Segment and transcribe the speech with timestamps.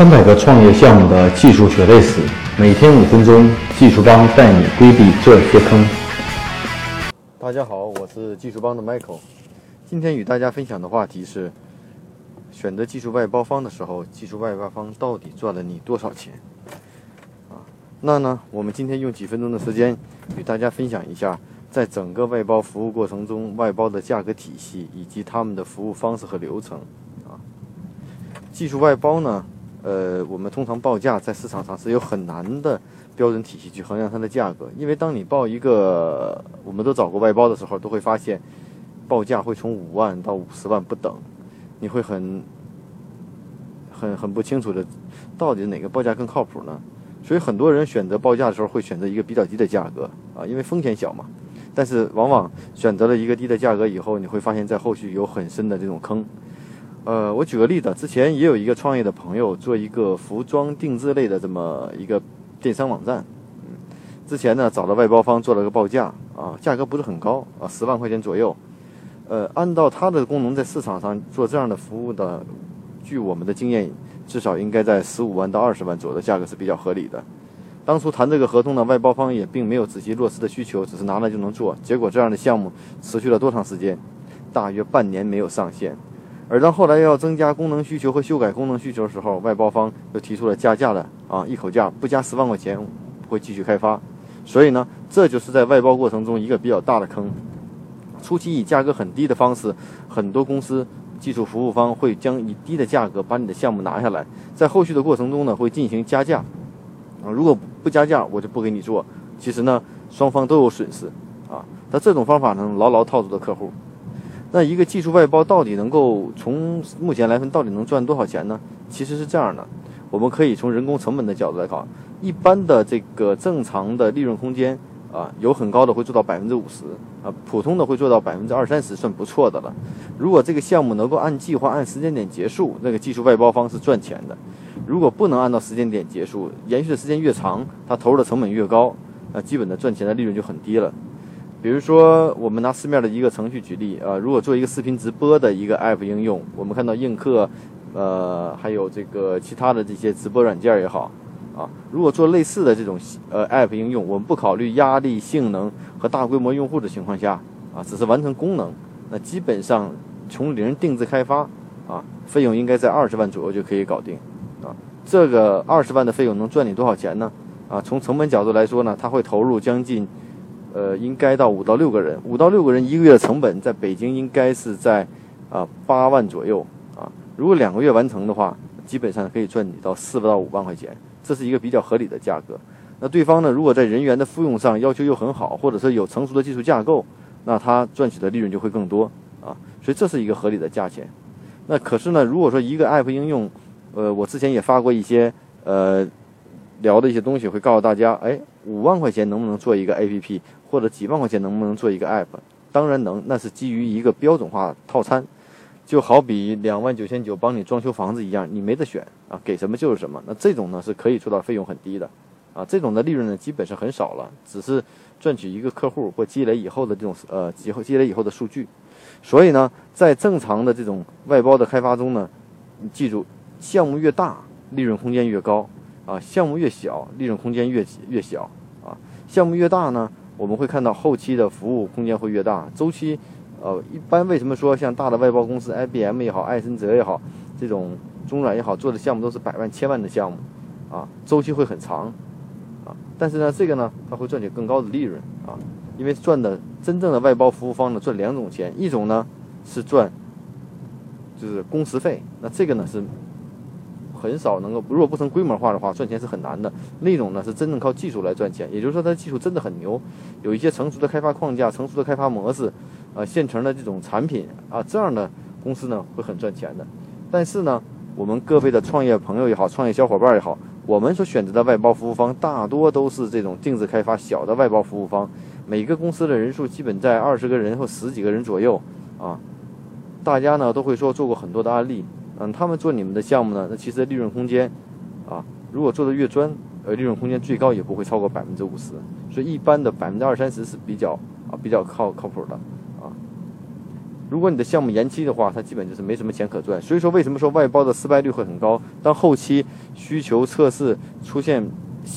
[0.00, 2.22] 三百个创业项目的技术血泪史，
[2.58, 3.46] 每天五分钟，
[3.78, 5.86] 技术帮带你规避这些坑。
[7.38, 9.18] 大家好，我是技术帮的 Michael。
[9.84, 11.52] 今天与大家分享的话题是：
[12.50, 16.32] 选择技术外包方的时候，技术外包方到底赚了你多少钱？
[17.50, 17.60] 啊，
[18.00, 19.94] 那呢，我们今天用几分钟的时间
[20.38, 21.38] 与大家分享一下，
[21.70, 26.78] 在整个外包服务过程中，外包的价格体系以及他们的服务方式和流程。
[27.28, 27.36] 啊，
[28.50, 29.44] 技术外包呢？
[29.82, 32.80] 呃，我们通常报价在市场上是有很难的
[33.16, 38.40] 标准体系去衡量它的价格，因为当你报一个，我们都找过外包的时候，都会发现
[39.08, 41.14] 报价会从五万到五十万不等，
[41.80, 42.42] 你会很
[43.90, 44.84] 很很不清楚的，
[45.38, 46.80] 到底哪个报价更靠谱呢？
[47.22, 51.24] 所以很多人选择报价的时候会选择一个比较低的价格啊，因为风险小嘛。
[51.74, 56.24] 但是往往选择了一个低的价格以后，你会发现在后续有很深的这种坑。
[57.04, 62.20] 呃，我举个例子，之前也有一个创业的朋友做一个服装定制类的这么一个
[62.60, 63.24] 电商网站，
[63.62, 63.72] 嗯，
[64.26, 68.54] 之前呢找了外包方做了个报价啊，价格不是很高啊，十万块钱左右，
[69.28, 72.44] 呃，按照它的功能在市场上做这样的服务的，
[73.02, 73.90] 据我们的经验，
[74.26, 77.24] 至少应该在十五万到二十万左右的价格是比较合理的。
[77.86, 82.70] 当初谈这个合同呢，外包方也并没有仔细落实的需求，只是拿来就能做，结果这样的项目
[83.00, 83.98] 持续了多长时间？
[84.52, 85.96] 大约半年没有上线。
[86.52, 94.00] 而当后来要增加功能需求和修改功能需求的时候，外包方又提出了加价的啊，一口价不加十万块钱不会继续开发。
[94.44, 97.30] 所以呢，这就是在外包过程中一个比较大的坑。
[98.20, 99.72] 初期以价格很低的方式，
[100.08, 100.84] 很多公司
[101.20, 106.44] 技术服务方会将以低的价格把你的项目拿下来，在后续的过程中呢，会进行加价
[107.24, 109.06] 啊，如果不加价，我就不给你做。
[109.38, 111.06] 其实呢，双方都有损失
[111.48, 111.64] 啊。
[111.92, 113.70] 那这种方法能牢牢套住了客户。
[114.52, 118.58] 那一个技术外包到底能够从目前来分，到底能赚多少钱呢？
[118.88, 119.64] 其实是这样的，
[120.10, 121.86] 我们可以从人工成本的角度来考，
[122.20, 124.76] 一般的这个正常的利润空间
[125.12, 126.84] 啊，有很高的会做到百分之五十
[127.22, 129.72] 啊，普通的会做到百分之二三十，算不错的了。
[130.18, 134.34] 如果这个项目能够按计划、按时间点结束，那个技术外包方是赚钱的；
[134.84, 138.92] 如果不能按照时间点结束，延续的时间越长，它投入的成本越高，
[139.32, 140.92] 那基本的赚钱的利润就很低了。
[141.62, 147.48] 比如说，我们拿市面的一个程序举例啊，如果做一个视频直播的一个 App 应用，我们看到映客，
[147.92, 151.10] 呃，还有这个其他的这些直播软件也好，
[151.54, 157.38] 啊，如果做类似的这种呃 App 应用，我们不考虑压力、性能和大规模用户的情况下，
[157.74, 158.72] 啊，只是完成功能，
[159.10, 159.92] 那基本上
[160.30, 161.40] 从零定制开发，
[161.86, 164.16] 啊，费用应该在二十万左右就可以搞定，
[164.62, 164.72] 啊，
[165.04, 167.30] 这个二十万的费用能赚你多少钱呢？
[167.68, 170.08] 啊，从成本角度来说呢，它会投入将近。
[170.72, 175.06] 呃，应该到五到六个人，五到六个人一个月的成本，在北京应该是在
[175.50, 176.64] 啊八万左右
[176.96, 177.10] 啊。
[177.36, 182.58] 如果两个月完成的话，基本上可以赚你到四到五万块钱，这是一个比较合理的价格。
[183.00, 187.04] 那对方呢，如果在人员的复用上要求又很好，或者说有成熟的技术架构，
[187.44, 189.10] 那他赚取的利润就会更多
[189.40, 189.56] 啊。
[189.82, 191.08] 所以这是一个合理的价钱。
[191.66, 193.50] 那可是呢，如果说一个 App 应用，
[193.94, 195.32] 呃，我之前也发过一些
[195.64, 196.06] 呃
[196.82, 200.40] 聊的一些东西，会告诉大家，哎，五万块钱能不能做一个 APP？
[200.70, 202.26] 或者几万块钱能不能做一个 app？
[202.70, 205.24] 当然能，那是基于一个标准化套餐，
[205.84, 210.22] 就好比两万九千九帮你装修房子一样，你没得选啊，给什么就是什么。
[210.26, 212.08] 那这种呢是可以做到费用很低的，
[212.54, 214.82] 啊，这种的利润呢基本是很少了，只是
[215.18, 218.68] 赚取一个客户或积累以后的这种呃积积累以后的数据。
[219.22, 222.30] 所以呢，在正常的这种外包的开发中呢，
[222.80, 223.26] 你记住，
[223.58, 224.38] 项目越大，
[224.70, 225.68] 利润空间越高
[226.06, 228.48] 啊，项目越小，利润空间越越小
[228.84, 228.96] 啊，
[229.28, 230.10] 项目越大呢。
[230.36, 233.18] 我们会看到后期的服务空间会越大，周期，
[233.60, 237.20] 呃，一般为什么说像大的外包公司，IBM 也好，艾森哲也好，
[237.60, 237.90] 这种
[238.26, 240.38] 中软也好，做的项目都是百万、千万的项目，
[240.90, 242.06] 啊，周期会很长，
[242.86, 245.52] 啊，但是呢，这个呢，它会赚取更高的利润，啊，
[245.98, 249.26] 因为赚的真正的外包服务方呢，赚两种钱，一种呢
[249.66, 250.10] 是赚，
[251.36, 253.04] 就是工时费，那这个呢是。
[254.20, 256.70] 很少能够，如果不成规模化的话，赚钱是很难的。
[257.00, 260.00] 那种呢是真正靠技术来赚钱，也就是说，它技术真的很牛，
[260.42, 262.70] 有一些成熟的开发框架、成熟的开发模式，
[263.14, 265.28] 啊，现成的这种产品啊，这样的
[265.64, 266.86] 公司呢会很赚钱的。
[267.30, 267.82] 但是呢，
[268.14, 275.28] 我们各位的创业朋友也好，创业小伙伴也好，我们所选择的外包服务方大多都是这种定制开发小的外包服务方，
[275.66, 278.80] 每个公司的人数基本在二十个人或十几个人左右
[279.18, 279.38] 啊。
[280.22, 282.04] 大家呢都会说做过很多的案例。
[282.40, 284.70] 嗯，他们做你们的项目呢，那其实利润空间，
[285.28, 286.50] 啊，如果做的越专，
[286.84, 288.94] 呃，利润空间最高也不会超过百分之五十，
[289.30, 291.12] 所以一般的百分之二三十是比较
[291.50, 292.54] 啊比较靠靠谱的，
[292.98, 293.12] 啊，
[294.30, 296.80] 如果你的项目延期的话，它基本就是没什么钱可赚。
[296.80, 298.80] 所以说，为什么说外包的失败率会很高？
[299.02, 301.62] 当后期需求测试出现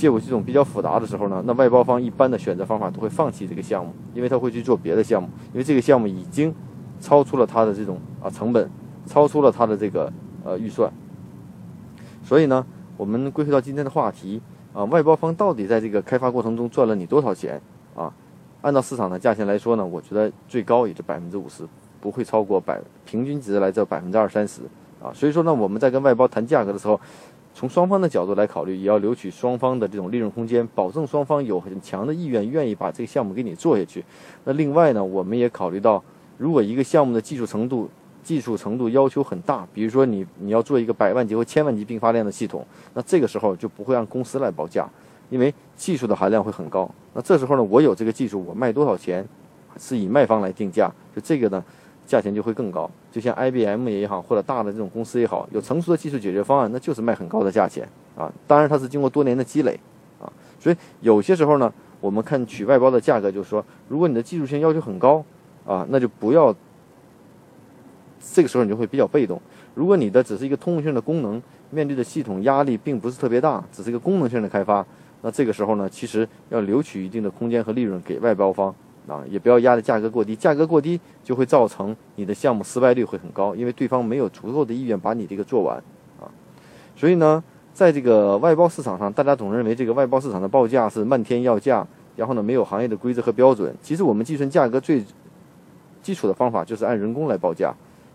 [0.02, 6.56] 业务系统比较复杂的时候呢，那外包方一般的选择方法都会放弃这个项目，因为他会去做别的项目，因为这个项目已经
[7.02, 8.70] 超出了他的这种啊成本，
[9.06, 10.12] 超出了他的这个
[10.44, 10.92] 呃预算。
[12.24, 12.66] 所以呢，
[12.98, 14.42] 我们归回到今天的话题
[14.74, 17.62] 啊，外包方到底在这个开发过程中赚了你多少钱
[17.96, 18.14] 啊？
[18.62, 21.68] 按照市场的价钱来说呢，我觉得最高也就百分之五十。
[22.02, 24.60] 不会超过百平均值来这百分之二三十
[25.02, 27.00] 啊，所以说呢，我们在跟外包谈价格的时候，
[27.54, 34.04] 从双方的角度来考虑，也要留取双方的这种利润空间，保证双方有很强的意愿，愿意把这个项目给你做下去。
[34.44, 36.04] 那另外呢，我们也考虑到，
[36.38, 37.90] 如果一个项目的技术程度、
[38.24, 44.90] 技术程度要求很大，比如说你你要做一个百万级或千万级并发量的系统，那这个时候就不会按公司来报价，
[45.30, 46.90] 因为技术的含量会很高。
[47.14, 49.28] 那这时候呢，我有这个技术，我卖多少钱，
[49.78, 51.64] 是以卖方来定价，就这个呢。
[52.06, 57.88] 价钱就会更高，就像 IBM 也好，或者大的这种公司也好，有成熟的技术解决方案，那就是卖很高的价钱
[58.18, 58.30] 啊。
[58.46, 59.80] 当然，它是经过多年的积累
[60.22, 60.28] 啊。
[60.60, 65.24] 所以有些时候呢，我们看取外包的价格，就是说，如果你的技术性要求很高
[65.66, 66.54] 啊，那就不要。
[68.32, 69.42] 这个时候你就会比较被动。
[69.76, 74.86] 如果你的只是一个通用性的功能，面对的系统压力并不是特别大，只是一个功能性的开发，
[75.22, 78.74] 那这个时候呢，其实要留取一定的空间和利润给外包方。
[79.06, 85.76] 啊，也不要压的价格过低，价格过低就会造成你的项目失败率会很高，因为对方没有足够的意愿把你这个做完
[86.22, 86.32] 啊。
[86.96, 87.44] 所以呢，
[87.74, 91.86] 在这个外包市场上，大家总认为这个外包市场的报价是漫天要价，
[92.16, 93.76] 然后呢没有行业的规则和标准。
[93.82, 95.04] 其实我们计算价格最
[96.02, 97.74] 基础的方法就是按人工来报价，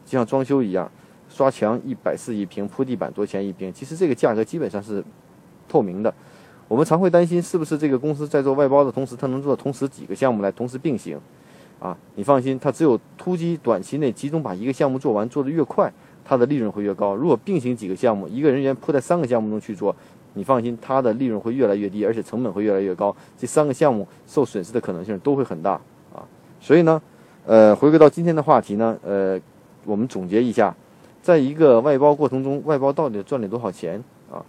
[0.09, 0.91] 就像装修一样，
[1.29, 5.05] 刷墙一百四一平，铺地板多钱一平，其实这个价格基本上是
[5.69, 6.13] 透明的。
[6.67, 11.21] 我们常会担心，是不是这个公司在做外包的同时，它能做同时几个项目来同时并行？
[11.79, 15.93] 啊，你放心，它只有突击短期内集中把一个项目做完，做得越快，
[16.25, 17.15] 它的利润会越高。
[17.15, 19.95] 如果并行几个项目，一个人员铺在三个项目中去做，
[20.33, 23.15] 你放心，它的利润会越来越低，而且成本会越来越高。
[23.37, 25.73] 这三个项目受损失的可能性都会很大
[26.15, 26.25] 啊。
[26.61, 27.01] 所以呢，
[27.47, 29.41] 呃，回归到今天的话题呢，呃，
[29.85, 30.75] 我们总结一下，
[31.23, 34.45] 在一个外包过程中，外包到底赚了多少钱啊？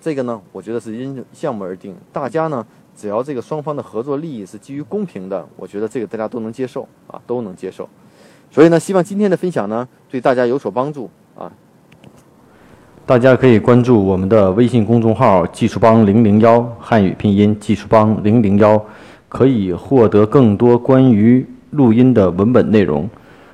[0.00, 1.94] 这个呢，我觉得是因项目而定。
[2.12, 2.64] 大家呢，
[2.96, 7.88] 只要这个双方的合作利益是基于公平的，我觉得这个大家都能接受啊，都能接受。
[8.50, 11.52] 所以呢，希望今天的分享呢，对大家有所帮助啊。
[13.04, 18.78] 大家可以关注我们的微信公众号“技术帮零零幺”汉语拼音“技术帮零零幺”，
[19.30, 23.08] 可以获得更多关于录音的文本内容。